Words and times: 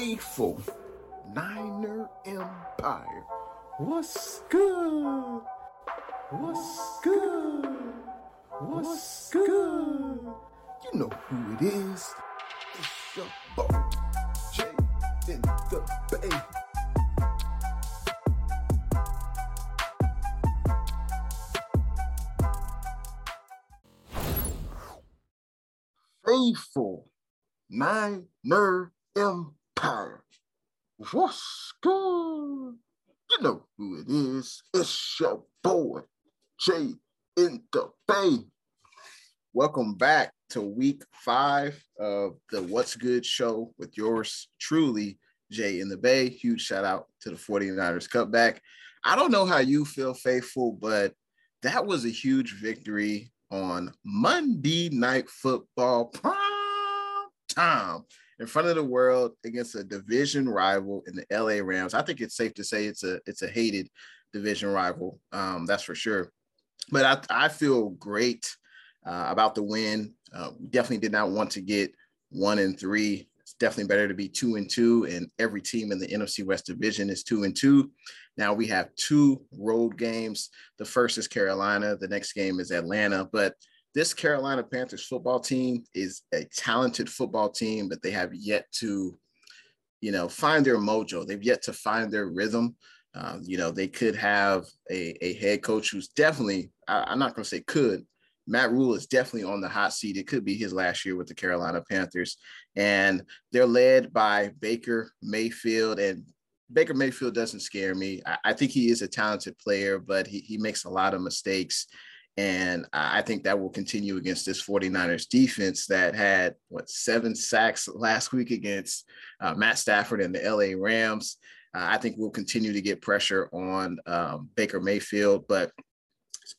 faithful 0.00 0.62
Niner 1.34 2.08
Empire. 2.24 3.24
What's 3.76 4.40
good? 4.48 5.42
What's 6.30 7.00
good? 7.02 7.66
What's 8.60 9.30
good? 9.30 10.18
You 10.84 10.90
know 10.94 11.10
who 11.28 11.54
it 11.54 11.62
is. 11.74 12.14
It's 12.78 13.16
your 13.16 13.26
boy, 13.54 13.68
Jay 14.54 15.34
in 15.34 15.42
the 15.68 15.80
Bay. 16.10 16.30
Faithful 26.24 27.10
Niner 27.68 28.92
Empire. 29.14 29.59
What's 31.12 31.72
good? 31.80 32.74
You 33.30 33.40
know 33.40 33.66
who 33.78 34.00
it 34.00 34.08
is. 34.08 34.62
It's 34.74 35.16
your 35.18 35.42
boy, 35.62 36.00
Jay 36.60 36.90
in 37.38 37.62
the 37.72 37.90
Bay. 38.06 38.44
Welcome 39.54 39.94
back 39.94 40.32
to 40.50 40.60
week 40.60 41.02
five 41.12 41.82
of 41.98 42.36
the 42.50 42.62
What's 42.62 42.94
Good 42.94 43.24
show 43.24 43.72
with 43.78 43.96
yours 43.96 44.48
truly, 44.60 45.18
Jay 45.50 45.80
in 45.80 45.88
the 45.88 45.96
Bay. 45.96 46.28
Huge 46.28 46.60
shout 46.60 46.84
out 46.84 47.06
to 47.22 47.30
the 47.30 47.36
49ers 47.36 48.08
cutback. 48.08 48.58
I 49.02 49.16
don't 49.16 49.32
know 49.32 49.46
how 49.46 49.60
you 49.60 49.86
feel, 49.86 50.12
faithful, 50.12 50.72
but 50.72 51.14
that 51.62 51.86
was 51.86 52.04
a 52.04 52.10
huge 52.10 52.60
victory 52.60 53.32
on 53.50 53.94
Monday 54.04 54.90
Night 54.90 55.30
Football 55.30 56.06
prime 56.06 56.36
time 57.48 58.04
in 58.40 58.46
front 58.46 58.68
of 58.68 58.74
the 58.74 58.82
world 58.82 59.32
against 59.44 59.74
a 59.74 59.84
division 59.84 60.48
rival 60.48 61.04
in 61.06 61.14
the 61.14 61.26
LA 61.30 61.62
Rams. 61.62 61.92
I 61.92 62.02
think 62.02 62.20
it's 62.20 62.36
safe 62.36 62.54
to 62.54 62.64
say 62.64 62.86
it's 62.86 63.04
a 63.04 63.20
it's 63.26 63.42
a 63.42 63.48
hated 63.48 63.88
division 64.32 64.70
rival. 64.70 65.20
Um, 65.30 65.66
that's 65.66 65.82
for 65.82 65.94
sure. 65.94 66.32
But 66.90 67.28
I, 67.30 67.44
I 67.44 67.48
feel 67.48 67.90
great 67.90 68.56
uh, 69.06 69.26
about 69.28 69.54
the 69.54 69.62
win. 69.62 70.14
Uh, 70.34 70.50
definitely 70.70 70.98
did 70.98 71.12
not 71.12 71.30
want 71.30 71.50
to 71.52 71.60
get 71.60 71.94
one 72.30 72.58
and 72.58 72.78
three. 72.78 73.28
It's 73.40 73.54
definitely 73.54 73.88
better 73.88 74.08
to 74.08 74.14
be 74.14 74.28
two 74.28 74.56
and 74.56 74.68
two, 74.68 75.04
and 75.04 75.30
every 75.38 75.60
team 75.60 75.92
in 75.92 75.98
the 75.98 76.08
NFC 76.08 76.44
West 76.44 76.66
division 76.66 77.10
is 77.10 77.22
two 77.22 77.44
and 77.44 77.54
two. 77.54 77.90
Now 78.38 78.54
we 78.54 78.66
have 78.68 78.94
two 78.96 79.42
road 79.58 79.98
games. 79.98 80.48
The 80.78 80.84
first 80.86 81.18
is 81.18 81.28
Carolina. 81.28 81.96
The 81.96 82.08
next 82.08 82.32
game 82.32 82.58
is 82.58 82.70
Atlanta. 82.70 83.28
But 83.30 83.54
this 83.94 84.14
Carolina 84.14 84.62
Panthers 84.62 85.06
football 85.06 85.40
team 85.40 85.84
is 85.94 86.22
a 86.32 86.44
talented 86.44 87.08
football 87.08 87.48
team, 87.48 87.88
but 87.88 88.02
they 88.02 88.10
have 88.10 88.34
yet 88.34 88.66
to, 88.72 89.18
you 90.00 90.12
know, 90.12 90.28
find 90.28 90.64
their 90.64 90.78
mojo. 90.78 91.26
They've 91.26 91.42
yet 91.42 91.62
to 91.62 91.72
find 91.72 92.12
their 92.12 92.26
rhythm. 92.26 92.76
Uh, 93.14 93.38
you 93.42 93.58
know, 93.58 93.72
they 93.72 93.88
could 93.88 94.14
have 94.14 94.66
a, 94.90 95.16
a 95.24 95.34
head 95.34 95.62
coach 95.62 95.90
who's 95.90 96.08
definitely, 96.08 96.70
I, 96.86 97.12
am 97.12 97.18
not 97.18 97.34
going 97.34 97.42
to 97.42 97.48
say 97.48 97.60
could, 97.60 98.06
Matt 98.46 98.72
Rhule 98.72 98.94
is 98.94 99.06
definitely 99.06 99.50
on 99.50 99.60
the 99.60 99.68
hot 99.68 99.92
seat. 99.92 100.16
It 100.16 100.26
could 100.26 100.44
be 100.44 100.54
his 100.54 100.72
last 100.72 101.04
year 101.04 101.16
with 101.16 101.28
the 101.28 101.34
Carolina 101.34 101.82
Panthers. 101.88 102.36
And 102.76 103.22
they're 103.52 103.66
led 103.66 104.12
by 104.12 104.50
Baker 104.60 105.12
Mayfield. 105.22 105.98
And 105.98 106.24
Baker 106.72 106.94
Mayfield 106.94 107.34
doesn't 107.34 107.60
scare 107.60 107.94
me. 107.94 108.22
I, 108.26 108.38
I 108.46 108.52
think 108.52 108.70
he 108.70 108.90
is 108.90 109.02
a 109.02 109.08
talented 109.08 109.58
player, 109.58 109.98
but 109.98 110.26
he, 110.26 110.40
he 110.40 110.58
makes 110.58 110.84
a 110.84 110.90
lot 110.90 111.14
of 111.14 111.22
mistakes. 111.22 111.86
And 112.36 112.86
I 112.92 113.22
think 113.22 113.44
that 113.44 113.58
will 113.58 113.70
continue 113.70 114.16
against 114.16 114.46
this 114.46 114.62
49ers 114.62 115.28
defense 115.28 115.86
that 115.86 116.14
had 116.14 116.54
what 116.68 116.88
seven 116.88 117.34
sacks 117.34 117.88
last 117.88 118.32
week 118.32 118.50
against 118.50 119.06
uh, 119.40 119.54
Matt 119.54 119.78
Stafford 119.78 120.22
and 120.22 120.34
the 120.34 120.40
LA 120.40 120.80
Rams. 120.80 121.36
Uh, 121.74 121.86
I 121.90 121.98
think 121.98 122.16
we'll 122.16 122.30
continue 122.30 122.72
to 122.72 122.80
get 122.80 123.02
pressure 123.02 123.48
on 123.52 123.98
um, 124.06 124.48
Baker 124.54 124.80
Mayfield, 124.80 125.46
but 125.48 125.70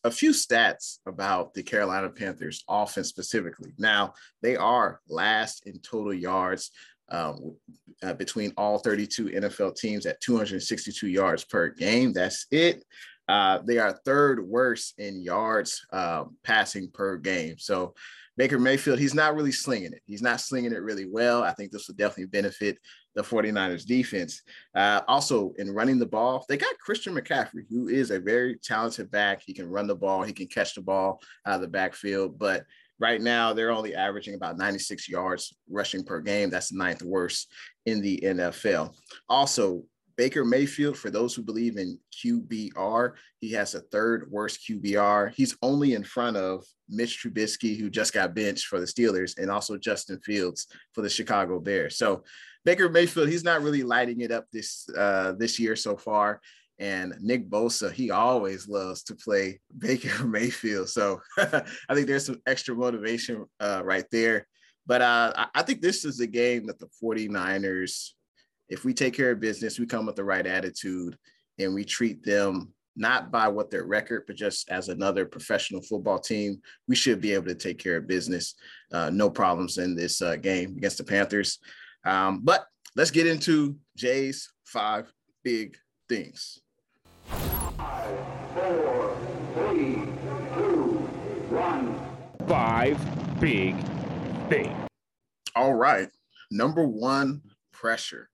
a 0.04 0.12
few 0.12 0.32
stats 0.32 1.00
about 1.06 1.54
the 1.54 1.64
Carolina 1.64 2.10
Panthers 2.10 2.64
offense 2.70 3.10
specifically. 3.10 3.74
Now, 3.78 4.14
they 4.42 4.56
are 4.56 5.02
last 5.10 5.68
in 5.68 5.80
total 5.80 6.14
yards 6.14 6.72
um, 7.10 7.56
uh, 8.02 8.14
between 8.14 8.54
all 8.58 8.80
32 8.80 9.26
NFL 9.26 9.76
teams 9.76 10.06
at 10.06 10.22
262 10.22 11.08
yards 11.08 11.44
per 11.44 11.70
game. 11.70 12.14
That's 12.14 12.48
it. 12.52 12.86
Uh, 13.32 13.60
they 13.64 13.78
are 13.78 13.98
third 14.04 14.46
worst 14.46 14.94
in 14.98 15.22
yards 15.22 15.86
uh, 15.94 16.26
passing 16.44 16.90
per 16.92 17.16
game. 17.16 17.56
So 17.58 17.94
Baker 18.36 18.60
Mayfield, 18.60 19.00
he's 19.00 19.16
not 19.16 19.36
really 19.36 19.54
slinging 19.54 19.94
it. 19.94 20.02
He's 20.06 20.22
not 20.22 20.42
slinging 20.42 20.74
it 20.74 20.82
really 20.82 21.06
well. 21.06 21.42
I 21.42 21.54
think 21.54 21.72
this 21.72 21.88
will 21.88 21.96
definitely 21.96 22.26
benefit 22.26 22.78
the 23.16 23.22
49ers 23.22 23.86
defense. 23.86 24.42
Uh, 24.76 25.00
also, 25.08 25.54
in 25.60 25.72
running 25.72 25.98
the 25.98 26.06
ball, 26.06 26.46
they 26.50 26.58
got 26.58 26.78
Christian 26.80 27.16
McCaffrey, 27.16 27.64
who 27.70 27.88
is 27.88 28.12
a 28.12 28.20
very 28.20 28.58
talented 28.58 29.10
back. 29.10 29.42
He 29.46 29.54
can 29.54 29.70
run 29.70 29.88
the 29.88 29.96
ball, 29.96 30.24
he 30.24 30.34
can 30.34 30.48
catch 30.48 30.76
the 30.76 30.82
ball 30.82 31.22
out 31.46 31.56
of 31.56 31.62
the 31.62 31.70
backfield. 31.70 32.38
But 32.38 32.66
right 33.00 33.22
now, 33.22 33.54
they're 33.54 33.72
only 33.72 33.96
averaging 33.96 34.36
about 34.36 34.58
96 34.58 35.08
yards 35.08 35.56
rushing 35.70 36.04
per 36.04 36.20
game. 36.20 36.50
That's 36.50 36.70
the 36.70 36.78
ninth 36.78 37.02
worst 37.02 37.50
in 37.86 38.02
the 38.02 38.20
NFL. 38.26 38.94
Also, 39.30 39.84
Baker 40.22 40.46
Mayfield, 40.46 41.00
for 41.00 41.10
those 41.10 41.34
who 41.34 41.42
believe 41.42 41.78
in 41.78 41.98
QBR, 42.14 43.14
he 43.40 43.54
has 43.54 43.74
a 43.74 43.82
third 43.82 44.30
worst 44.30 44.60
QBR. 44.70 45.34
He's 45.34 45.58
only 45.64 45.96
in 45.96 46.04
front 46.04 46.38
of 46.38 46.64
Mitch 46.88 47.24
Trubisky, 47.24 47.76
who 47.76 47.90
just 47.90 48.14
got 48.14 48.36
benched 48.36 48.68
for 48.68 48.80
the 48.80 48.86
Steelers, 48.86 49.40
and 49.40 49.50
also 49.50 49.80
Justin 49.80 50.20
Fields 50.24 50.68
for 50.94 51.02
the 51.02 51.10
Chicago 51.10 51.60
Bears. 51.60 51.98
So 51.98 52.24
Baker 52.66 52.88
Mayfield, 52.88 53.30
he's 53.30 53.44
not 53.44 53.64
really 53.64 53.82
lighting 53.82 54.22
it 54.22 54.32
up 54.32 54.46
this 54.54 54.88
uh, 54.96 55.34
this 55.40 55.58
year 55.58 55.76
so 55.76 55.98
far. 55.98 56.40
And 56.78 57.16
Nick 57.20 57.50
Bosa, 57.50 57.92
he 57.92 58.12
always 58.12 58.68
loves 58.68 59.02
to 59.06 59.16
play 59.16 59.60
Baker 59.76 60.24
Mayfield. 60.24 60.90
So 60.90 61.20
I 61.40 61.96
think 61.96 62.06
there's 62.06 62.28
some 62.28 62.44
extra 62.46 62.76
motivation 62.76 63.48
uh, 63.60 63.82
right 63.84 64.06
there. 64.12 64.46
But 64.86 65.02
uh, 65.02 65.48
I 65.56 65.64
think 65.64 65.82
this 65.82 66.06
is 66.06 66.20
a 66.20 66.28
game 66.28 66.68
that 66.68 66.78
the 66.78 66.90
49ers 67.04 68.12
if 68.72 68.86
we 68.86 68.94
take 68.94 69.14
care 69.14 69.32
of 69.32 69.42
business, 69.42 69.78
we 69.78 69.86
come 69.86 70.06
with 70.06 70.16
the 70.16 70.24
right 70.24 70.48
attitude 70.48 71.18
and 71.60 71.76
we 71.76 71.84
treat 71.84 72.24
them 72.24 72.74
not 72.96 73.30
by 73.30 73.48
what 73.48 73.70
their 73.70 73.84
record, 73.86 74.24
but 74.26 74.38
just 74.38 74.70
as 74.70 74.88
another 74.88 75.26
professional 75.26 75.82
football 75.82 76.18
team, 76.18 76.62
we 76.88 76.96
should 76.96 77.20
be 77.20 77.34
able 77.34 77.48
to 77.48 77.56
take 77.56 77.78
care 77.78 77.98
of 77.98 78.08
business. 78.08 78.56
Uh, 78.94 79.10
no 79.10 79.30
problems 79.30 79.78
in 79.78 79.94
this 79.94 80.22
uh, 80.22 80.38
game 80.38 80.76
against 80.78 80.98
the 80.98 81.04
Panthers. 81.04 81.60
Um, 82.06 82.42
but 82.44 82.66
let's 82.96 83.12
get 83.12 83.28
into 83.28 83.76
Jay's 83.98 84.50
five 84.64 85.12
big 85.44 85.78
things. 86.08 86.62
Five, 87.28 88.18
four, 88.54 89.18
three, 89.54 89.96
two, 90.56 91.10
one. 91.50 92.00
Five 92.48 93.40
big 93.42 93.76
things. 94.48 94.88
All 95.58 95.74
right. 95.74 96.08
Number 96.52 96.88
one, 96.88 97.42
pressure. 97.74 98.30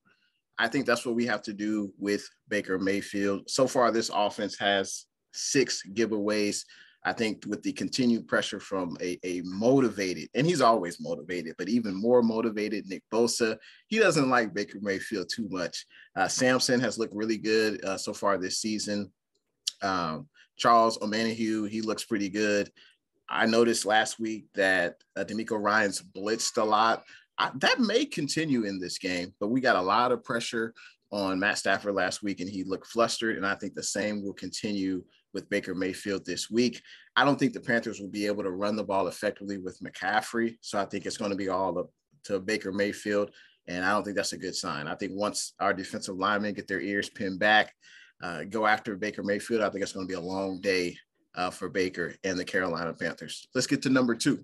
I 0.59 0.67
think 0.67 0.85
that's 0.85 1.05
what 1.05 1.15
we 1.15 1.25
have 1.25 1.41
to 1.43 1.53
do 1.53 1.93
with 1.97 2.27
Baker 2.47 2.79
Mayfield. 2.79 3.49
So 3.49 3.67
far, 3.67 3.91
this 3.91 4.09
offense 4.13 4.57
has 4.57 5.05
six 5.33 5.83
giveaways. 5.93 6.63
I 7.03 7.13
think 7.13 7.45
with 7.47 7.63
the 7.63 7.71
continued 7.71 8.27
pressure 8.27 8.59
from 8.59 8.97
a, 9.01 9.17
a 9.23 9.41
motivated, 9.45 10.29
and 10.33 10.45
he's 10.45 10.61
always 10.61 10.99
motivated, 10.99 11.55
but 11.57 11.69
even 11.69 11.95
more 11.95 12.21
motivated, 12.21 12.85
Nick 12.87 13.03
Bosa, 13.13 13.57
he 13.87 13.99
doesn't 13.99 14.29
like 14.29 14.53
Baker 14.53 14.79
Mayfield 14.81 15.29
too 15.33 15.47
much. 15.49 15.85
Uh, 16.15 16.27
Samson 16.27 16.79
has 16.81 16.97
looked 16.97 17.15
really 17.15 17.37
good 17.37 17.83
uh, 17.85 17.97
so 17.97 18.13
far 18.13 18.37
this 18.37 18.57
season. 18.57 19.11
Um, 19.81 20.27
Charles 20.57 20.97
Omenihu, 20.97 21.69
he 21.69 21.81
looks 21.81 22.03
pretty 22.03 22.29
good. 22.29 22.71
I 23.29 23.45
noticed 23.45 23.85
last 23.85 24.19
week 24.19 24.47
that 24.55 24.95
uh, 25.15 25.23
DeMeco 25.23 25.61
Ryans 25.61 26.01
blitzed 26.01 26.57
a 26.57 26.63
lot. 26.63 27.03
I, 27.37 27.51
that 27.55 27.79
may 27.79 28.05
continue 28.05 28.63
in 28.63 28.79
this 28.79 28.97
game, 28.97 29.33
but 29.39 29.49
we 29.49 29.61
got 29.61 29.75
a 29.75 29.81
lot 29.81 30.11
of 30.11 30.23
pressure 30.23 30.73
on 31.11 31.39
Matt 31.39 31.57
Stafford 31.57 31.95
last 31.95 32.23
week, 32.23 32.39
and 32.41 32.49
he 32.49 32.63
looked 32.63 32.87
flustered. 32.87 33.37
And 33.37 33.45
I 33.45 33.55
think 33.55 33.73
the 33.73 33.83
same 33.83 34.23
will 34.23 34.33
continue 34.33 35.03
with 35.33 35.49
Baker 35.49 35.75
Mayfield 35.75 36.25
this 36.25 36.49
week. 36.49 36.81
I 37.15 37.23
don't 37.23 37.37
think 37.37 37.53
the 37.53 37.59
Panthers 37.59 37.99
will 37.99 38.09
be 38.09 38.25
able 38.25 38.43
to 38.43 38.51
run 38.51 38.75
the 38.75 38.83
ball 38.83 39.07
effectively 39.07 39.57
with 39.57 39.79
McCaffrey. 39.81 40.57
So 40.61 40.79
I 40.79 40.85
think 40.85 41.05
it's 41.05 41.17
going 41.17 41.31
to 41.31 41.37
be 41.37 41.49
all 41.49 41.77
up 41.79 41.89
to 42.25 42.39
Baker 42.39 42.71
Mayfield. 42.71 43.31
And 43.67 43.85
I 43.85 43.91
don't 43.91 44.03
think 44.03 44.15
that's 44.15 44.33
a 44.33 44.37
good 44.37 44.55
sign. 44.55 44.87
I 44.87 44.95
think 44.95 45.11
once 45.15 45.53
our 45.59 45.73
defensive 45.73 46.15
linemen 46.15 46.53
get 46.53 46.67
their 46.67 46.81
ears 46.81 47.09
pinned 47.09 47.39
back, 47.39 47.73
uh, 48.23 48.43
go 48.45 48.65
after 48.65 48.95
Baker 48.95 49.23
Mayfield, 49.23 49.61
I 49.61 49.69
think 49.69 49.83
it's 49.83 49.91
going 49.91 50.07
to 50.07 50.11
be 50.11 50.17
a 50.17 50.21
long 50.21 50.59
day 50.61 50.97
uh, 51.35 51.51
for 51.51 51.69
Baker 51.69 52.15
and 52.23 52.37
the 52.37 52.45
Carolina 52.45 52.93
Panthers. 52.93 53.47
Let's 53.53 53.67
get 53.67 53.81
to 53.83 53.89
number 53.89 54.15
two 54.15 54.43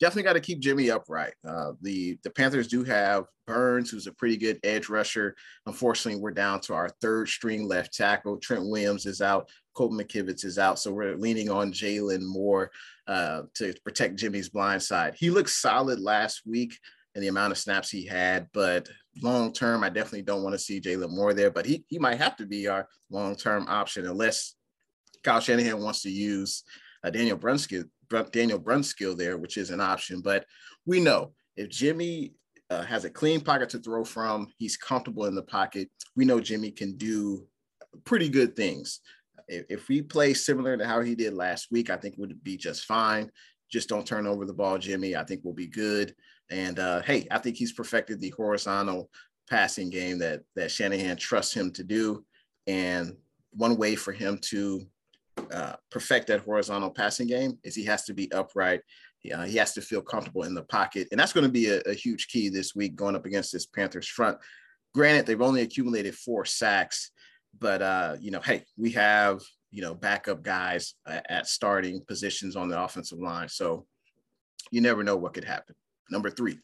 definitely 0.00 0.24
got 0.24 0.34
to 0.34 0.40
keep 0.40 0.60
Jimmy 0.60 0.90
upright. 0.90 1.34
Uh, 1.46 1.72
the 1.82 2.18
the 2.22 2.30
Panthers 2.30 2.68
do 2.68 2.84
have 2.84 3.24
Burns, 3.46 3.90
who's 3.90 4.06
a 4.06 4.12
pretty 4.12 4.36
good 4.36 4.58
edge 4.64 4.88
rusher. 4.88 5.34
Unfortunately, 5.66 6.20
we're 6.20 6.30
down 6.32 6.60
to 6.62 6.74
our 6.74 6.88
third 7.00 7.28
string 7.28 7.66
left 7.66 7.94
tackle. 7.94 8.38
Trent 8.38 8.64
Williams 8.64 9.06
is 9.06 9.20
out. 9.20 9.48
Colton 9.74 9.98
McKivitz 9.98 10.44
is 10.44 10.58
out, 10.58 10.78
so 10.78 10.92
we're 10.92 11.16
leaning 11.16 11.50
on 11.50 11.70
Jaylon 11.72 12.22
Moore 12.22 12.70
uh, 13.06 13.42
to 13.54 13.74
protect 13.84 14.16
Jimmy's 14.16 14.48
blind 14.48 14.82
side. 14.82 15.14
He 15.16 15.30
looked 15.30 15.50
solid 15.50 16.00
last 16.00 16.42
week 16.46 16.78
and 17.14 17.22
the 17.22 17.28
amount 17.28 17.50
of 17.50 17.58
snaps 17.58 17.90
he 17.90 18.06
had. 18.06 18.46
But 18.52 18.88
long 19.22 19.52
term, 19.52 19.82
I 19.82 19.88
definitely 19.88 20.22
don't 20.22 20.42
want 20.42 20.54
to 20.54 20.58
see 20.58 20.80
Jaylon 20.80 21.10
Moore 21.10 21.34
there. 21.34 21.50
But 21.50 21.66
he 21.66 21.84
he 21.88 21.98
might 21.98 22.18
have 22.18 22.36
to 22.36 22.46
be 22.46 22.68
our 22.68 22.88
long 23.10 23.36
term 23.36 23.66
option 23.68 24.06
unless 24.06 24.54
Kyle 25.24 25.40
Shanahan 25.40 25.82
wants 25.82 26.02
to 26.02 26.10
use 26.10 26.62
uh, 27.02 27.10
Daniel 27.10 27.38
Brunskill 27.38 27.84
Daniel 28.32 28.60
Brunskill 28.60 29.16
there, 29.16 29.36
which 29.36 29.56
is 29.56 29.70
an 29.70 29.80
option. 29.80 30.20
But 30.20 30.44
we 30.84 31.00
know 31.00 31.32
if 31.56 31.68
Jimmy 31.68 32.34
uh, 32.70 32.82
has 32.82 33.04
a 33.04 33.10
clean 33.10 33.40
pocket 33.40 33.68
to 33.70 33.78
throw 33.78 34.04
from, 34.04 34.48
he's 34.58 34.76
comfortable 34.76 35.26
in 35.26 35.34
the 35.34 35.42
pocket. 35.42 35.88
We 36.16 36.24
know 36.24 36.40
Jimmy 36.40 36.70
can 36.70 36.96
do 36.96 37.46
pretty 38.04 38.28
good 38.28 38.56
things. 38.56 39.00
If, 39.48 39.64
if 39.68 39.88
we 39.88 40.02
play 40.02 40.34
similar 40.34 40.76
to 40.76 40.86
how 40.86 41.00
he 41.00 41.14
did 41.14 41.34
last 41.34 41.68
week, 41.70 41.90
I 41.90 41.96
think 41.96 42.16
would 42.18 42.42
be 42.42 42.56
just 42.56 42.84
fine. 42.84 43.30
Just 43.70 43.88
don't 43.88 44.06
turn 44.06 44.26
over 44.26 44.44
the 44.44 44.54
ball, 44.54 44.78
Jimmy. 44.78 45.16
I 45.16 45.24
think 45.24 45.40
we'll 45.42 45.54
be 45.54 45.66
good. 45.66 46.14
And 46.50 46.78
uh, 46.78 47.02
hey, 47.02 47.26
I 47.30 47.38
think 47.38 47.56
he's 47.56 47.72
perfected 47.72 48.20
the 48.20 48.30
horizontal 48.30 49.10
passing 49.48 49.90
game 49.90 50.18
that 50.18 50.42
that 50.54 50.70
Shanahan 50.70 51.16
trusts 51.16 51.54
him 51.54 51.72
to 51.72 51.84
do. 51.84 52.24
And 52.66 53.16
one 53.52 53.76
way 53.76 53.94
for 53.94 54.12
him 54.12 54.38
to 54.42 54.86
uh, 55.50 55.74
perfect 55.90 56.28
that 56.28 56.40
horizontal 56.40 56.90
passing 56.90 57.26
game 57.26 57.58
is 57.62 57.74
he 57.74 57.84
has 57.84 58.04
to 58.04 58.14
be 58.14 58.30
upright. 58.32 58.80
Uh, 59.34 59.42
he 59.42 59.56
has 59.56 59.72
to 59.74 59.80
feel 59.80 60.00
comfortable 60.00 60.44
in 60.44 60.54
the 60.54 60.62
pocket, 60.62 61.08
and 61.10 61.18
that's 61.18 61.32
going 61.32 61.44
to 61.46 61.52
be 61.52 61.68
a, 61.68 61.80
a, 61.80 61.94
huge 61.94 62.28
key 62.28 62.48
this 62.48 62.76
week 62.76 62.94
going 62.94 63.16
up 63.16 63.26
against 63.26 63.52
this 63.52 63.66
Panthers 63.66 64.06
front. 64.06 64.38
Granted, 64.94 65.26
they've 65.26 65.42
only 65.42 65.62
accumulated 65.62 66.14
four 66.14 66.44
sacks, 66.44 67.10
but 67.58 67.82
uh, 67.82 68.16
you 68.20 68.30
know, 68.30 68.40
hey, 68.40 68.64
we 68.76 68.92
have 68.92 69.40
you 69.72 69.82
know 69.82 69.94
backup 69.94 70.42
guys 70.42 70.94
at 71.06 71.48
starting 71.48 72.02
positions 72.06 72.54
on 72.54 72.68
the 72.68 72.80
offensive 72.80 73.18
line, 73.18 73.48
so 73.48 73.84
you 74.70 74.80
never 74.80 75.02
know 75.02 75.16
what 75.16 75.34
could 75.34 75.44
happen. 75.44 75.74
Number 76.10 76.30
three. 76.30 76.58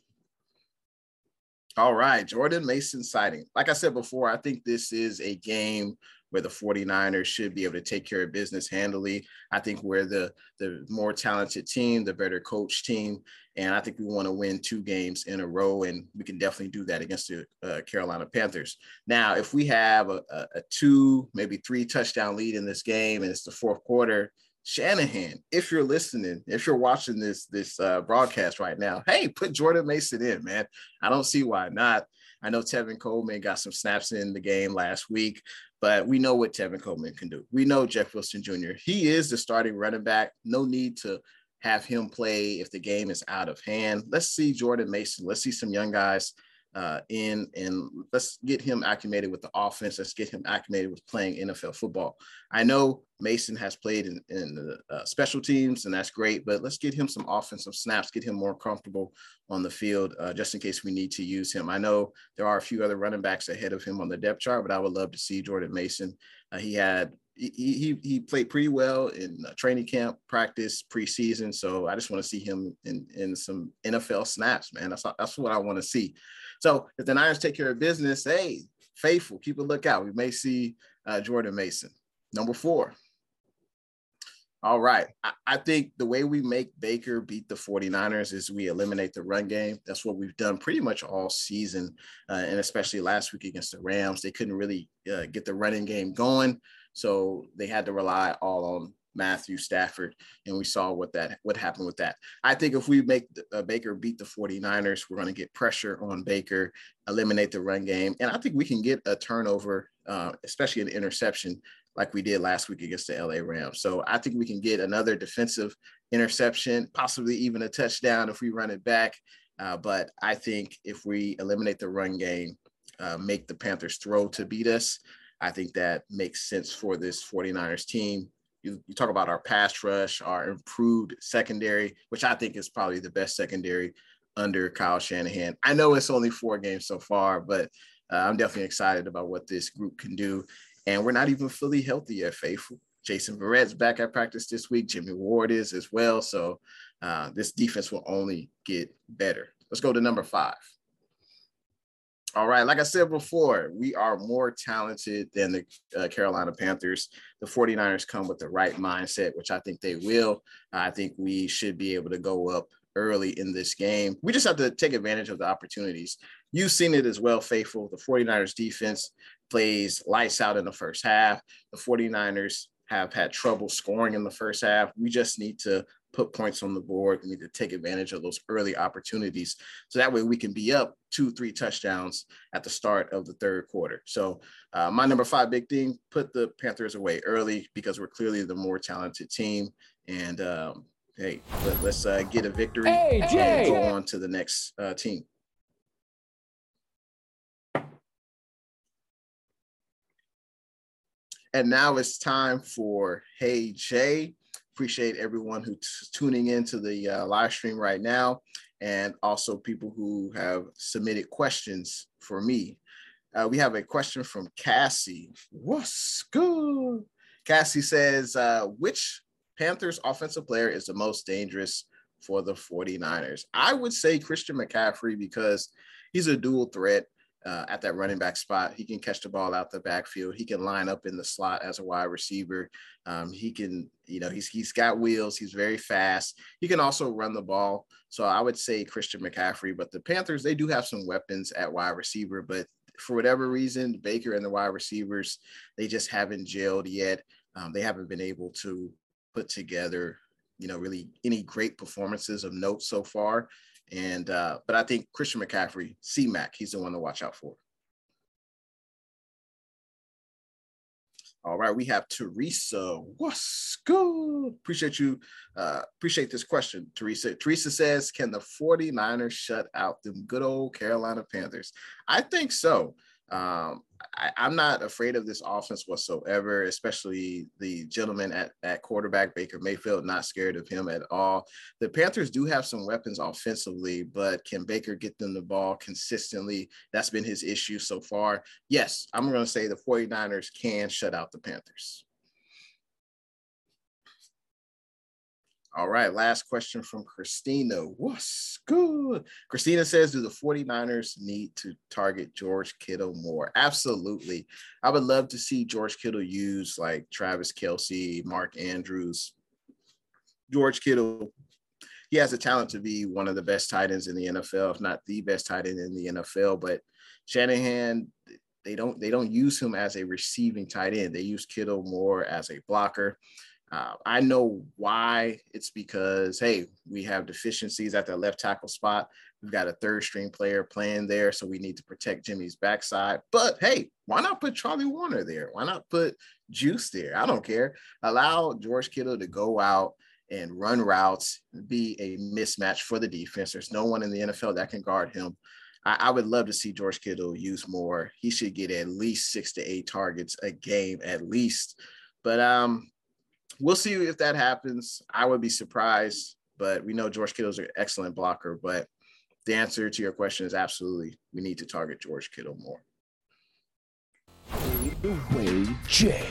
All 1.76 1.94
right, 1.94 2.26
Jordan 2.26 2.66
Mason 2.66 3.02
sighting. 3.02 3.46
Like 3.56 3.70
I 3.70 3.72
said 3.72 3.94
before, 3.94 4.28
I 4.28 4.36
think 4.36 4.62
this 4.62 4.92
is 4.92 5.20
a 5.20 5.36
game 5.36 5.96
where 6.32 6.42
the 6.42 6.48
49ers 6.48 7.26
should 7.26 7.54
be 7.54 7.64
able 7.64 7.74
to 7.74 7.82
take 7.82 8.06
care 8.06 8.22
of 8.22 8.32
business 8.32 8.68
handily. 8.68 9.26
I 9.52 9.60
think 9.60 9.82
we're 9.82 10.06
the 10.06 10.32
the 10.58 10.86
more 10.88 11.12
talented 11.12 11.66
team, 11.66 12.04
the 12.04 12.14
better 12.14 12.40
coach 12.40 12.84
team, 12.84 13.20
and 13.56 13.74
I 13.74 13.80
think 13.80 13.98
we 13.98 14.06
want 14.06 14.26
to 14.26 14.32
win 14.32 14.58
two 14.58 14.80
games 14.80 15.24
in 15.26 15.40
a 15.40 15.46
row, 15.46 15.82
and 15.82 16.06
we 16.16 16.24
can 16.24 16.38
definitely 16.38 16.70
do 16.70 16.84
that 16.86 17.02
against 17.02 17.28
the 17.28 17.44
uh, 17.62 17.82
Carolina 17.82 18.24
Panthers. 18.24 18.78
Now, 19.06 19.36
if 19.36 19.52
we 19.52 19.66
have 19.66 20.08
a, 20.08 20.22
a, 20.30 20.62
two, 20.70 21.28
maybe 21.34 21.58
three 21.58 21.84
touchdown 21.84 22.34
lead 22.34 22.54
in 22.54 22.64
this 22.64 22.82
game, 22.82 23.22
and 23.22 23.30
it's 23.30 23.42
the 23.42 23.50
fourth 23.50 23.84
quarter, 23.84 24.32
Shanahan, 24.64 25.34
if 25.50 25.70
you're 25.70 25.84
listening, 25.84 26.42
if 26.46 26.66
you're 26.66 26.76
watching 26.76 27.20
this 27.20 27.44
this 27.46 27.78
uh, 27.78 28.00
broadcast 28.00 28.58
right 28.58 28.78
now, 28.78 29.02
hey, 29.06 29.28
put 29.28 29.52
Jordan 29.52 29.86
Mason 29.86 30.24
in, 30.24 30.42
man. 30.42 30.66
I 31.02 31.10
don't 31.10 31.24
see 31.26 31.42
why 31.42 31.68
not. 31.68 32.06
I 32.42 32.50
know 32.50 32.60
Tevin 32.60 32.98
Coleman 32.98 33.40
got 33.40 33.60
some 33.60 33.72
snaps 33.72 34.12
in 34.12 34.32
the 34.32 34.40
game 34.40 34.74
last 34.74 35.08
week, 35.08 35.40
but 35.82 36.06
we 36.06 36.20
know 36.20 36.36
what 36.36 36.54
Tevin 36.54 36.80
Coleman 36.80 37.12
can 37.12 37.28
do. 37.28 37.44
We 37.50 37.64
know 37.64 37.86
Jeff 37.86 38.14
Wilson 38.14 38.40
Jr. 38.40 38.74
He 38.82 39.08
is 39.08 39.28
the 39.28 39.36
starting 39.36 39.74
running 39.74 40.04
back. 40.04 40.30
No 40.44 40.64
need 40.64 40.96
to 40.98 41.18
have 41.60 41.84
him 41.84 42.08
play 42.08 42.60
if 42.60 42.70
the 42.70 42.78
game 42.78 43.10
is 43.10 43.24
out 43.26 43.48
of 43.48 43.60
hand. 43.66 44.04
Let's 44.08 44.28
see 44.28 44.52
Jordan 44.52 44.88
Mason. 44.88 45.26
Let's 45.26 45.42
see 45.42 45.50
some 45.50 45.70
young 45.70 45.90
guys 45.90 46.32
uh, 46.74 47.00
in 47.10 47.48
and 47.54 47.88
let's 48.12 48.38
get 48.44 48.62
him 48.62 48.82
acclimated 48.82 49.30
with 49.30 49.42
the 49.42 49.50
offense. 49.54 49.98
Let's 49.98 50.14
get 50.14 50.30
him 50.30 50.42
acclimated 50.46 50.90
with 50.90 51.06
playing 51.06 51.46
NFL 51.46 51.76
football. 51.76 52.16
I 52.50 52.64
know 52.64 53.02
Mason 53.20 53.54
has 53.56 53.76
played 53.76 54.06
in, 54.06 54.20
in 54.28 54.54
the 54.54 54.78
uh, 54.90 55.04
special 55.04 55.40
teams, 55.40 55.84
and 55.84 55.92
that's 55.92 56.10
great, 56.10 56.44
but 56.46 56.62
let's 56.62 56.78
get 56.78 56.94
him 56.94 57.08
some 57.08 57.26
offensive 57.28 57.74
snaps, 57.74 58.10
get 58.10 58.24
him 58.24 58.34
more 58.34 58.54
comfortable 58.54 59.12
on 59.50 59.62
the 59.62 59.70
field, 59.70 60.14
uh, 60.18 60.32
just 60.32 60.54
in 60.54 60.60
case 60.60 60.82
we 60.82 60.92
need 60.92 61.10
to 61.12 61.24
use 61.24 61.52
him. 61.52 61.68
I 61.68 61.78
know 61.78 62.12
there 62.36 62.46
are 62.46 62.56
a 62.56 62.62
few 62.62 62.82
other 62.82 62.96
running 62.96 63.20
backs 63.20 63.48
ahead 63.48 63.72
of 63.72 63.84
him 63.84 64.00
on 64.00 64.08
the 64.08 64.16
depth 64.16 64.40
chart, 64.40 64.66
but 64.66 64.74
I 64.74 64.78
would 64.78 64.92
love 64.92 65.12
to 65.12 65.18
see 65.18 65.42
Jordan 65.42 65.72
Mason. 65.72 66.16
Uh, 66.50 66.58
he 66.58 66.74
had 66.74 67.12
he, 67.34 67.98
he, 68.02 68.20
played 68.20 68.50
pretty 68.50 68.68
well 68.68 69.08
in 69.08 69.44
training 69.56 69.86
camp, 69.86 70.18
practice, 70.28 70.82
preseason. 70.82 71.54
So 71.54 71.86
I 71.86 71.94
just 71.94 72.10
want 72.10 72.22
to 72.22 72.28
see 72.28 72.38
him 72.38 72.76
in, 72.84 73.06
in 73.16 73.34
some 73.34 73.72
NFL 73.84 74.26
snaps, 74.26 74.72
man. 74.74 74.90
That's, 74.90 75.02
that's 75.18 75.38
what 75.38 75.52
I 75.52 75.58
want 75.58 75.76
to 75.76 75.82
see. 75.82 76.14
So 76.60 76.88
if 76.98 77.06
the 77.06 77.14
Niners 77.14 77.38
take 77.38 77.56
care 77.56 77.70
of 77.70 77.78
business, 77.78 78.24
hey, 78.24 78.60
faithful, 78.96 79.38
keep 79.38 79.58
a 79.58 79.62
lookout. 79.62 80.04
We 80.04 80.12
may 80.12 80.30
see 80.30 80.76
uh, 81.06 81.20
Jordan 81.20 81.54
Mason. 81.54 81.90
Number 82.34 82.54
four. 82.54 82.94
All 84.64 84.80
right. 84.80 85.08
I, 85.24 85.32
I, 85.44 85.56
think 85.56 85.90
the 85.96 86.06
way 86.06 86.22
we 86.22 86.40
make 86.40 86.70
Baker 86.78 87.20
beat 87.20 87.48
the 87.48 87.56
49ers 87.56 88.32
is 88.32 88.48
we 88.48 88.68
eliminate 88.68 89.12
the 89.12 89.22
run 89.22 89.48
game. 89.48 89.78
That's 89.86 90.04
what 90.04 90.16
we've 90.16 90.36
done 90.36 90.56
pretty 90.56 90.78
much 90.78 91.02
all 91.02 91.28
season, 91.28 91.96
uh, 92.30 92.44
and 92.46 92.60
especially 92.60 93.00
last 93.00 93.32
week 93.32 93.42
against 93.42 93.72
the 93.72 93.80
Rams. 93.80 94.22
They 94.22 94.30
couldn't 94.30 94.54
really 94.54 94.88
uh, 95.12 95.26
get 95.32 95.44
the 95.44 95.54
running 95.54 95.84
game 95.84 96.12
going. 96.12 96.60
So 96.92 97.46
they 97.56 97.66
had 97.66 97.86
to 97.86 97.92
rely 97.92 98.36
all 98.42 98.76
on 98.76 98.92
Matthew 99.14 99.58
Stafford, 99.58 100.14
and 100.46 100.56
we 100.56 100.64
saw 100.64 100.90
what 100.90 101.12
that 101.12 101.38
what 101.42 101.56
happened 101.56 101.86
with 101.86 101.96
that. 101.98 102.16
I 102.42 102.54
think 102.54 102.74
if 102.74 102.88
we 102.88 103.02
make 103.02 103.26
uh, 103.52 103.62
Baker 103.62 103.94
beat 103.94 104.18
the 104.18 104.24
49ers, 104.24 105.04
we're 105.08 105.16
going 105.16 105.26
to 105.26 105.38
get 105.38 105.52
pressure 105.52 105.98
on 106.02 106.22
Baker, 106.22 106.72
eliminate 107.08 107.50
the 107.50 107.60
run 107.60 107.84
game, 107.84 108.14
and 108.20 108.30
I 108.30 108.38
think 108.38 108.54
we 108.54 108.64
can 108.64 108.80
get 108.80 109.02
a 109.06 109.16
turnover, 109.16 109.90
uh, 110.06 110.32
especially 110.44 110.82
an 110.82 110.88
interception 110.88 111.60
like 111.96 112.14
we 112.14 112.22
did 112.22 112.40
last 112.40 112.68
week 112.68 112.82
against 112.82 113.06
the 113.06 113.22
LA 113.22 113.40
Rams. 113.44 113.80
So 113.80 114.02
I 114.06 114.18
think 114.18 114.36
we 114.36 114.46
can 114.46 114.60
get 114.60 114.80
another 114.80 115.14
defensive 115.14 115.76
interception, 116.10 116.88
possibly 116.94 117.36
even 117.36 117.62
a 117.62 117.68
touchdown 117.68 118.30
if 118.30 118.40
we 118.40 118.50
run 118.50 118.70
it 118.70 118.82
back. 118.82 119.14
Uh, 119.58 119.76
but 119.76 120.10
I 120.22 120.34
think 120.34 120.78
if 120.84 121.04
we 121.04 121.36
eliminate 121.38 121.78
the 121.78 121.88
run 121.88 122.16
game, 122.16 122.56
uh, 122.98 123.18
make 123.18 123.46
the 123.46 123.54
Panthers 123.54 123.98
throw 123.98 124.28
to 124.28 124.46
beat 124.46 124.66
us, 124.66 125.00
I 125.42 125.50
think 125.50 125.74
that 125.74 126.04
makes 126.08 126.48
sense 126.48 126.72
for 126.72 126.96
this 126.96 127.22
49ers 127.22 127.84
team 127.84 128.30
you, 128.62 128.80
you 128.86 128.94
talk 128.94 129.10
about 129.10 129.28
our 129.28 129.40
pass 129.40 129.82
rush, 129.82 130.22
our 130.22 130.48
improved 130.48 131.14
secondary, 131.20 131.94
which 132.10 132.24
I 132.24 132.34
think 132.34 132.56
is 132.56 132.68
probably 132.68 133.00
the 133.00 133.10
best 133.10 133.36
secondary 133.36 133.92
under 134.36 134.70
Kyle 134.70 134.98
Shanahan. 134.98 135.56
I 135.62 135.74
know 135.74 135.94
it's 135.94 136.10
only 136.10 136.30
four 136.30 136.58
games 136.58 136.86
so 136.86 136.98
far, 136.98 137.40
but 137.40 137.70
uh, 138.12 138.16
I'm 138.16 138.36
definitely 138.36 138.64
excited 138.64 139.06
about 139.06 139.28
what 139.28 139.46
this 139.46 139.70
group 139.70 139.98
can 139.98 140.16
do. 140.16 140.44
And 140.86 141.04
we're 141.04 141.12
not 141.12 141.28
even 141.28 141.48
fully 141.48 141.82
healthy 141.82 142.16
yet, 142.16 142.34
Faithful. 142.34 142.78
Jason 143.04 143.36
Verrett's 143.36 143.74
back 143.74 143.98
at 143.98 144.12
practice 144.12 144.46
this 144.46 144.70
week. 144.70 144.86
Jimmy 144.86 145.12
Ward 145.12 145.50
is 145.50 145.72
as 145.72 145.90
well. 145.90 146.22
So 146.22 146.60
uh, 147.02 147.30
this 147.34 147.50
defense 147.50 147.90
will 147.90 148.04
only 148.06 148.48
get 148.64 148.94
better. 149.08 149.48
Let's 149.70 149.80
go 149.80 149.92
to 149.92 150.00
number 150.00 150.22
five. 150.22 150.54
All 152.34 152.48
right. 152.48 152.62
Like 152.62 152.80
I 152.80 152.84
said 152.84 153.10
before, 153.10 153.70
we 153.74 153.94
are 153.94 154.16
more 154.16 154.50
talented 154.50 155.28
than 155.34 155.52
the 155.52 155.64
uh, 155.96 156.08
Carolina 156.08 156.52
Panthers. 156.52 157.10
The 157.42 157.46
49ers 157.46 158.08
come 158.08 158.26
with 158.26 158.38
the 158.38 158.48
right 158.48 158.74
mindset, 158.76 159.36
which 159.36 159.50
I 159.50 159.60
think 159.60 159.80
they 159.80 159.96
will. 159.96 160.42
I 160.72 160.90
think 160.90 161.12
we 161.18 161.46
should 161.46 161.76
be 161.76 161.94
able 161.94 162.08
to 162.08 162.18
go 162.18 162.48
up 162.48 162.68
early 162.96 163.38
in 163.38 163.52
this 163.52 163.74
game. 163.74 164.16
We 164.22 164.32
just 164.32 164.46
have 164.46 164.56
to 164.56 164.70
take 164.70 164.94
advantage 164.94 165.28
of 165.28 165.38
the 165.38 165.46
opportunities. 165.46 166.16
You've 166.52 166.72
seen 166.72 166.94
it 166.94 167.04
as 167.04 167.20
well, 167.20 167.40
Faithful. 167.40 167.90
The 167.90 168.02
49ers 168.02 168.54
defense 168.54 169.12
plays 169.50 170.02
lights 170.06 170.40
out 170.40 170.56
in 170.56 170.64
the 170.64 170.72
first 170.72 171.04
half. 171.04 171.42
The 171.72 171.78
49ers 171.78 172.66
have 172.86 173.12
had 173.12 173.32
trouble 173.32 173.68
scoring 173.68 174.14
in 174.14 174.24
the 174.24 174.30
first 174.30 174.62
half. 174.62 174.90
We 174.98 175.10
just 175.10 175.38
need 175.38 175.58
to 175.60 175.84
put 176.12 176.32
points 176.32 176.62
on 176.62 176.74
the 176.74 176.80
board. 176.80 177.20
We 177.22 177.30
need 177.30 177.40
to 177.40 177.48
take 177.48 177.72
advantage 177.72 178.12
of 178.12 178.22
those 178.22 178.40
early 178.48 178.76
opportunities. 178.76 179.56
So 179.88 179.98
that 179.98 180.12
way 180.12 180.22
we 180.22 180.36
can 180.36 180.52
be 180.52 180.72
up 180.72 180.94
two, 181.10 181.30
three 181.30 181.52
touchdowns 181.52 182.26
at 182.54 182.62
the 182.62 182.70
start 182.70 183.12
of 183.12 183.26
the 183.26 183.34
third 183.34 183.68
quarter. 183.68 184.02
So 184.06 184.40
uh, 184.72 184.90
my 184.90 185.06
number 185.06 185.24
five 185.24 185.50
big 185.50 185.68
thing, 185.68 185.98
put 186.10 186.32
the 186.32 186.50
Panthers 186.60 186.94
away 186.94 187.20
early 187.24 187.68
because 187.74 187.98
we're 187.98 188.08
clearly 188.08 188.44
the 188.44 188.54
more 188.54 188.78
talented 188.78 189.30
team. 189.30 189.68
And 190.08 190.40
um, 190.40 190.84
hey, 191.16 191.40
let, 191.64 191.84
us 191.84 192.06
uh, 192.06 192.22
get 192.24 192.46
a 192.46 192.50
victory 192.50 192.90
hey, 192.90 193.20
and 193.22 193.66
go 193.66 193.82
on 193.82 194.04
to 194.04 194.18
the 194.18 194.28
next 194.28 194.72
uh, 194.78 194.94
team. 194.94 195.24
And 201.54 201.68
now 201.68 201.98
it's 201.98 202.18
time 202.18 202.60
for 202.60 203.22
Hey 203.38 203.72
Jay. 203.72 204.34
Appreciate 204.74 205.16
everyone 205.16 205.62
who's 205.62 206.10
tuning 206.14 206.48
in 206.48 206.64
to 206.64 206.80
the 206.80 207.08
uh, 207.08 207.26
live 207.26 207.52
stream 207.52 207.78
right 207.78 208.00
now, 208.00 208.40
and 208.80 209.14
also 209.22 209.56
people 209.56 209.92
who 209.94 210.32
have 210.34 210.64
submitted 210.74 211.28
questions 211.30 212.06
for 212.20 212.40
me. 212.40 212.78
Uh, 213.34 213.48
we 213.50 213.58
have 213.58 213.74
a 213.74 213.82
question 213.82 214.22
from 214.22 214.48
Cassie. 214.56 215.30
What's 215.50 216.24
good? 216.32 217.00
Cassie 217.44 217.82
says, 217.82 218.36
uh, 218.36 218.66
which 218.78 219.20
Panthers 219.58 220.00
offensive 220.04 220.46
player 220.46 220.68
is 220.68 220.86
the 220.86 220.94
most 220.94 221.26
dangerous 221.26 221.86
for 222.20 222.42
the 222.42 222.54
49ers? 222.54 223.42
I 223.52 223.72
would 223.72 223.92
say 223.92 224.18
Christian 224.18 224.56
McCaffrey 224.56 225.18
because 225.18 225.68
he's 226.12 226.28
a 226.28 226.36
dual 226.36 226.66
threat. 226.66 227.06
Uh, 227.44 227.64
at 227.68 227.80
that 227.82 227.94
running 227.94 228.18
back 228.18 228.36
spot. 228.36 228.74
He 228.74 228.84
can 228.84 228.98
catch 228.98 229.20
the 229.20 229.28
ball 229.28 229.54
out 229.54 229.70
the 229.70 229.80
backfield. 229.80 230.34
He 230.34 230.44
can 230.44 230.64
line 230.64 230.88
up 230.88 231.06
in 231.06 231.16
the 231.16 231.24
slot 231.24 231.62
as 231.62 231.78
a 231.78 231.84
wide 231.84 232.04
receiver. 232.04 232.70
Um, 233.06 233.32
he 233.32 233.50
can, 233.50 233.90
you 234.06 234.20
know, 234.20 234.30
he's 234.30 234.48
he's 234.48 234.72
got 234.72 234.98
wheels. 234.98 235.36
He's 235.36 235.52
very 235.52 235.76
fast. 235.76 236.38
He 236.60 236.68
can 236.68 236.80
also 236.80 237.10
run 237.10 237.34
the 237.34 237.42
ball. 237.42 237.86
So 238.08 238.24
I 238.24 238.40
would 238.40 238.58
say 238.58 238.84
Christian 238.84 239.20
McCaffrey. 239.20 239.76
But 239.76 239.90
the 239.90 240.00
Panthers, 240.00 240.42
they 240.42 240.54
do 240.54 240.68
have 240.68 240.86
some 240.86 241.06
weapons 241.06 241.52
at 241.52 241.72
wide 241.72 241.90
receiver, 241.90 242.42
but 242.42 242.66
for 242.98 243.16
whatever 243.16 243.48
reason, 243.48 243.98
Baker 244.02 244.32
and 244.32 244.44
the 244.44 244.50
wide 244.50 244.66
receivers, 244.66 245.38
they 245.76 245.86
just 245.86 246.10
haven't 246.10 246.46
gelled 246.46 246.86
yet. 246.86 247.22
Um, 247.56 247.72
they 247.72 247.80
haven't 247.80 248.08
been 248.08 248.20
able 248.20 248.50
to 248.62 248.90
put 249.34 249.48
together, 249.48 250.18
you 250.58 250.68
know, 250.68 250.78
really 250.78 251.08
any 251.24 251.42
great 251.42 251.76
performances 251.78 252.44
of 252.44 252.52
note 252.52 252.82
so 252.82 253.02
far. 253.02 253.48
And 253.92 254.30
uh, 254.30 254.58
but 254.66 254.74
I 254.74 254.82
think 254.82 255.06
Christian 255.12 255.40
McCaffrey, 255.40 255.96
C 256.00 256.26
Mac, 256.26 256.54
he's 256.56 256.72
the 256.72 256.78
one 256.78 256.92
to 256.92 256.98
watch 256.98 257.22
out 257.22 257.36
for. 257.36 257.54
All 261.44 261.58
right, 261.58 261.74
we 261.74 261.84
have 261.86 262.06
Teresa. 262.08 262.98
What's 263.16 263.78
good? 263.84 264.46
Appreciate 264.46 265.00
you. 265.00 265.18
Uh, 265.56 265.82
appreciate 265.98 266.30
this 266.30 266.44
question, 266.44 266.86
Teresa. 266.94 267.34
Teresa 267.34 267.68
says, 267.68 268.12
Can 268.12 268.30
the 268.30 268.38
49ers 268.38 269.32
shut 269.32 269.66
out 269.74 270.00
them 270.04 270.24
good 270.26 270.42
old 270.42 270.78
Carolina 270.78 271.24
Panthers? 271.32 271.72
I 272.06 272.20
think 272.20 272.52
so. 272.52 272.94
Um, 273.32 273.82
I, 274.14 274.30
am 274.36 274.54
not 274.54 274.82
afraid 274.82 275.16
of 275.16 275.26
this 275.26 275.42
offense 275.44 275.84
whatsoever, 275.88 276.64
especially 276.64 277.46
the 277.58 277.86
gentleman 277.86 278.30
at, 278.30 278.52
at 278.62 278.82
quarterback, 278.82 279.34
Baker 279.34 279.58
Mayfield, 279.58 280.04
not 280.04 280.26
scared 280.26 280.56
of 280.56 280.68
him 280.68 280.88
at 280.88 281.00
all. 281.10 281.46
The 281.80 281.88
Panthers 281.88 282.30
do 282.30 282.44
have 282.44 282.66
some 282.66 282.86
weapons 282.86 283.18
offensively, 283.18 284.02
but 284.02 284.44
can 284.44 284.64
Baker 284.64 284.94
get 284.94 285.18
them 285.18 285.32
the 285.32 285.40
ball 285.40 285.76
consistently? 285.76 286.68
That's 286.92 287.10
been 287.10 287.24
his 287.24 287.42
issue 287.42 287.78
so 287.78 288.02
far. 288.02 288.44
Yes, 288.68 289.06
I'm 289.14 289.30
going 289.30 289.44
to 289.44 289.50
say 289.50 289.66
the 289.66 289.76
49ers 289.76 290.48
can 290.60 290.90
shut 290.90 291.14
out 291.14 291.32
the 291.32 291.38
Panthers. 291.38 292.04
All 295.74 295.88
right, 295.88 296.12
last 296.12 296.42
question 296.50 296.82
from 296.82 297.02
Christina. 297.04 297.76
What's 297.76 298.58
good? 298.66 299.24
Christina 299.48 299.86
says, 299.86 300.12
Do 300.12 300.20
the 300.20 300.28
49ers 300.28 301.14
need 301.18 301.56
to 301.56 301.72
target 301.90 302.34
George 302.34 302.78
Kittle 302.78 303.14
more? 303.14 303.50
Absolutely. 303.56 304.46
I 304.82 304.90
would 304.90 305.04
love 305.04 305.28
to 305.28 305.38
see 305.38 305.64
George 305.64 305.96
Kittle 305.96 306.22
use 306.22 306.76
like 306.78 307.06
Travis 307.10 307.52
Kelce, 307.52 308.22
Mark 308.26 308.60
Andrews. 308.60 309.32
George 310.52 310.82
Kittle, 310.82 311.32
he 312.10 312.18
has 312.18 312.32
the 312.32 312.38
talent 312.38 312.68
to 312.70 312.78
be 312.78 313.06
one 313.06 313.26
of 313.26 313.34
the 313.34 313.42
best 313.42 313.70
tight 313.70 313.90
ends 313.90 314.08
in 314.08 314.14
the 314.14 314.26
NFL, 314.26 314.74
if 314.74 314.80
not 314.82 315.00
the 315.06 315.22
best 315.22 315.46
tight 315.46 315.66
end 315.66 315.78
in 315.78 315.94
the 315.94 316.20
NFL. 316.20 316.60
But 316.60 316.82
Shanahan, 317.24 318.08
they 318.62 318.74
don't 318.76 319.00
they 319.00 319.08
don't 319.08 319.32
use 319.32 319.60
him 319.60 319.74
as 319.74 319.96
a 319.96 320.04
receiving 320.04 320.68
tight 320.68 320.94
end. 320.94 321.14
They 321.14 321.22
use 321.22 321.46
Kittle 321.46 321.82
more 321.82 322.24
as 322.24 322.50
a 322.50 322.60
blocker. 322.68 323.18
Uh, 323.72 323.94
I 324.04 324.20
know 324.20 324.62
why. 324.76 325.38
It's 325.54 325.70
because, 325.70 326.38
hey, 326.38 326.66
we 326.88 327.02
have 327.04 327.24
deficiencies 327.24 327.94
at 327.94 328.04
the 328.04 328.14
left 328.14 328.38
tackle 328.38 328.68
spot. 328.68 329.08
We've 329.42 329.50
got 329.50 329.66
a 329.66 329.72
third 329.72 330.04
string 330.04 330.28
player 330.28 330.62
playing 330.62 331.06
there, 331.06 331.32
so 331.32 331.46
we 331.46 331.58
need 331.58 331.78
to 331.78 331.84
protect 331.84 332.26
Jimmy's 332.26 332.54
backside. 332.54 333.20
But 333.32 333.56
hey, 333.60 333.90
why 334.04 334.20
not 334.20 334.42
put 334.42 334.54
Charlie 334.54 334.84
Woerner 334.84 335.26
there? 335.26 335.48
Why 335.52 335.64
not 335.64 335.88
put 335.88 336.16
Juice 336.50 336.90
there? 336.90 337.16
I 337.16 337.24
don't 337.24 337.44
care. 337.44 337.74
Allow 338.02 338.54
George 338.60 338.90
Kittle 338.90 339.18
to 339.18 339.26
go 339.26 339.58
out 339.58 339.94
and 340.30 340.58
run 340.58 340.80
routes, 340.80 341.40
be 341.66 341.96
a 341.98 342.18
mismatch 342.18 342.80
for 342.80 342.98
the 342.98 343.08
defense. 343.08 343.52
There's 343.52 343.72
no 343.72 343.86
one 343.86 344.02
in 344.02 344.10
the 344.10 344.20
NFL 344.20 344.54
that 344.56 344.70
can 344.70 344.82
guard 344.82 345.14
him. 345.14 345.34
I, 345.84 345.96
I 345.98 346.10
would 346.10 346.26
love 346.26 346.46
to 346.46 346.52
see 346.52 346.74
George 346.74 347.00
Kittle 347.00 347.36
use 347.36 347.66
more. 347.66 348.12
He 348.20 348.30
should 348.30 348.54
get 348.54 348.70
at 348.70 348.88
least 348.88 349.32
six 349.32 349.52
to 349.54 349.62
eight 349.62 349.86
targets 349.86 350.36
a 350.42 350.52
game, 350.52 351.00
at 351.02 351.28
least. 351.28 351.80
But 352.22 352.38
um, 352.38 352.92
we'll 353.60 353.76
see 353.76 353.94
if 353.94 354.18
that 354.18 354.36
happens. 354.36 355.02
I 355.12 355.26
would 355.26 355.40
be 355.40 355.48
surprised, 355.48 356.36
but 356.58 356.84
we 356.84 356.92
know 356.92 357.08
George 357.08 357.34
Kittle 357.34 357.50
is 357.50 357.58
an 357.58 357.68
excellent 357.76 358.14
blocker. 358.14 358.58
But 358.62 358.86
the 359.46 359.54
answer 359.54 359.90
to 359.90 360.02
your 360.02 360.12
question 360.12 360.46
is 360.46 360.54
absolutely 360.54 361.18
we 361.34 361.42
need 361.42 361.58
to 361.58 361.66
target 361.66 362.00
George 362.00 362.30
Kittle 362.30 362.56
more. 362.58 362.82
Away 365.04 365.66
Jay. 365.88 366.26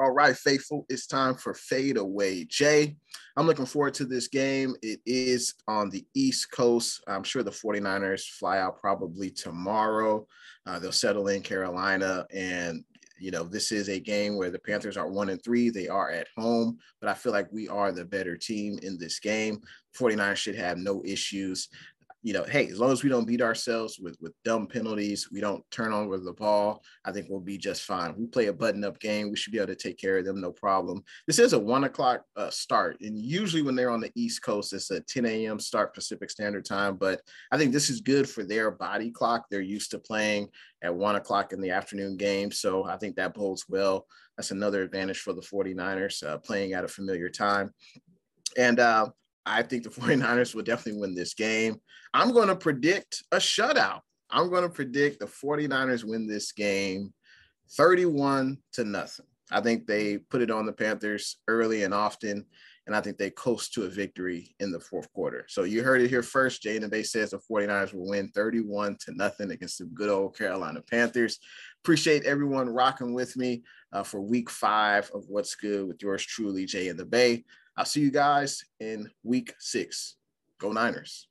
All 0.00 0.10
right, 0.10 0.36
faithful, 0.36 0.84
it's 0.88 1.06
time 1.06 1.36
for 1.36 1.54
Fade 1.54 1.98
Away 1.98 2.44
Jay. 2.46 2.96
I'm 3.36 3.46
looking 3.46 3.66
forward 3.66 3.94
to 3.94 4.04
this 4.04 4.26
game. 4.26 4.74
It 4.82 4.98
is 5.06 5.54
on 5.68 5.88
the 5.88 6.04
East 6.14 6.50
Coast. 6.50 7.00
I'm 7.06 7.22
sure 7.22 7.44
the 7.44 7.52
49ers 7.52 8.24
fly 8.24 8.58
out 8.58 8.80
probably 8.80 9.30
tomorrow. 9.30 10.26
Uh, 10.66 10.80
they'll 10.80 10.90
settle 10.90 11.28
in 11.28 11.42
Carolina, 11.42 12.26
and 12.34 12.82
you 13.24 13.30
know, 13.30 13.44
this 13.44 13.72
is 13.72 13.88
a 13.88 13.98
game 13.98 14.36
where 14.36 14.50
the 14.50 14.58
Panthers 14.58 14.98
are 14.98 15.08
one 15.08 15.30
and 15.30 15.42
three. 15.42 15.70
They 15.70 15.88
are 15.88 16.10
at 16.10 16.28
home, 16.36 16.76
but 17.00 17.08
I 17.08 17.14
feel 17.14 17.32
like 17.32 17.50
we 17.50 17.68
are 17.68 17.90
the 17.90 18.04
better 18.04 18.36
team 18.36 18.78
in 18.82 18.98
this 18.98 19.18
game. 19.18 19.62
49ers 19.98 20.36
should 20.36 20.56
have 20.56 20.76
no 20.76 21.02
issues 21.06 21.70
you 22.24 22.32
know, 22.32 22.42
hey, 22.42 22.66
as 22.68 22.80
long 22.80 22.90
as 22.90 23.04
we 23.04 23.10
don't 23.10 23.26
beat 23.26 23.42
ourselves 23.42 23.98
with 24.00 24.16
with 24.18 24.32
dumb 24.46 24.66
penalties, 24.66 25.28
we 25.30 25.42
don't 25.42 25.62
turn 25.70 25.92
over 25.92 26.16
the 26.16 26.32
ball, 26.32 26.82
I 27.04 27.12
think 27.12 27.26
we'll 27.28 27.38
be 27.38 27.58
just 27.58 27.82
fine. 27.82 28.14
We 28.16 28.26
play 28.26 28.46
a 28.46 28.52
button 28.52 28.82
up 28.82 28.98
game, 28.98 29.30
we 29.30 29.36
should 29.36 29.52
be 29.52 29.58
able 29.58 29.68
to 29.68 29.76
take 29.76 29.98
care 29.98 30.16
of 30.16 30.24
them, 30.24 30.40
no 30.40 30.50
problem. 30.50 31.04
This 31.26 31.38
is 31.38 31.52
a 31.52 31.58
one 31.58 31.84
o'clock 31.84 32.22
uh, 32.34 32.48
start, 32.48 32.96
and 33.02 33.18
usually 33.18 33.60
when 33.60 33.76
they're 33.76 33.90
on 33.90 34.00
the 34.00 34.10
East 34.14 34.42
Coast, 34.42 34.72
it's 34.72 34.90
a 34.90 35.00
10 35.00 35.26
a.m. 35.26 35.60
start 35.60 35.94
Pacific 35.94 36.30
Standard 36.30 36.64
Time. 36.64 36.96
But 36.96 37.20
I 37.52 37.58
think 37.58 37.74
this 37.74 37.90
is 37.90 38.00
good 38.00 38.26
for 38.26 38.42
their 38.42 38.70
body 38.70 39.10
clock. 39.10 39.44
They're 39.50 39.60
used 39.60 39.90
to 39.90 39.98
playing 39.98 40.48
at 40.82 40.94
one 40.94 41.16
o'clock 41.16 41.52
in 41.52 41.60
the 41.60 41.72
afternoon 41.72 42.16
game, 42.16 42.50
so 42.50 42.84
I 42.84 42.96
think 42.96 43.16
that 43.16 43.34
bodes 43.34 43.66
well. 43.68 44.06
That's 44.38 44.50
another 44.50 44.82
advantage 44.82 45.18
for 45.18 45.34
the 45.34 45.42
49ers 45.42 46.26
uh, 46.26 46.38
playing 46.38 46.72
at 46.72 46.84
a 46.84 46.88
familiar 46.88 47.28
time. 47.28 47.74
And 48.56 48.80
uh, 48.80 49.10
I 49.46 49.62
think 49.62 49.84
the 49.84 49.90
49ers 50.00 50.54
will 50.54 50.62
definitely 50.62 51.00
win 51.00 51.14
this 51.14 51.34
game. 51.34 51.76
I'm 52.12 52.32
going 52.32 52.48
to 52.48 52.56
predict 52.56 53.22
a 53.32 53.36
shutout. 53.36 54.00
I'm 54.30 54.50
going 54.50 54.62
to 54.62 54.68
predict 54.68 55.20
the 55.20 55.26
49ers 55.26 56.04
win 56.04 56.26
this 56.26 56.52
game 56.52 57.12
31 57.76 58.58
to 58.72 58.84
nothing. 58.84 59.26
I 59.50 59.60
think 59.60 59.86
they 59.86 60.18
put 60.18 60.42
it 60.42 60.50
on 60.50 60.66
the 60.66 60.72
Panthers 60.72 61.36
early 61.48 61.84
and 61.84 61.92
often, 61.92 62.46
and 62.86 62.96
I 62.96 63.00
think 63.00 63.18
they 63.18 63.30
coast 63.30 63.74
to 63.74 63.84
a 63.84 63.88
victory 63.88 64.54
in 64.58 64.72
the 64.72 64.80
fourth 64.80 65.12
quarter. 65.12 65.44
So 65.48 65.64
you 65.64 65.82
heard 65.82 66.00
it 66.00 66.08
here 66.08 66.22
first. 66.22 66.62
Jay 66.62 66.76
and 66.76 66.90
Bay 66.90 67.02
says 67.02 67.30
the 67.30 67.38
49ers 67.38 67.92
will 67.92 68.08
win 68.08 68.28
31 68.28 68.96
to 69.04 69.14
nothing 69.14 69.50
against 69.50 69.78
the 69.78 69.84
good 69.86 70.10
old 70.10 70.36
Carolina 70.36 70.82
Panthers. 70.82 71.38
Appreciate 71.84 72.24
everyone 72.24 72.70
rocking 72.70 73.12
with 73.12 73.36
me 73.36 73.62
uh, 73.92 74.02
for 74.02 74.22
week 74.22 74.48
five 74.48 75.10
of 75.12 75.28
What's 75.28 75.54
Good 75.54 75.86
with 75.86 76.02
yours 76.02 76.24
truly, 76.24 76.64
Jay 76.64 76.88
in 76.88 76.96
the 76.96 77.04
Bay. 77.04 77.44
I'll 77.76 77.84
see 77.84 78.00
you 78.00 78.10
guys 78.10 78.64
in 78.80 79.10
week 79.22 79.52
six. 79.58 80.16
Go 80.58 80.72
Niners. 80.72 81.28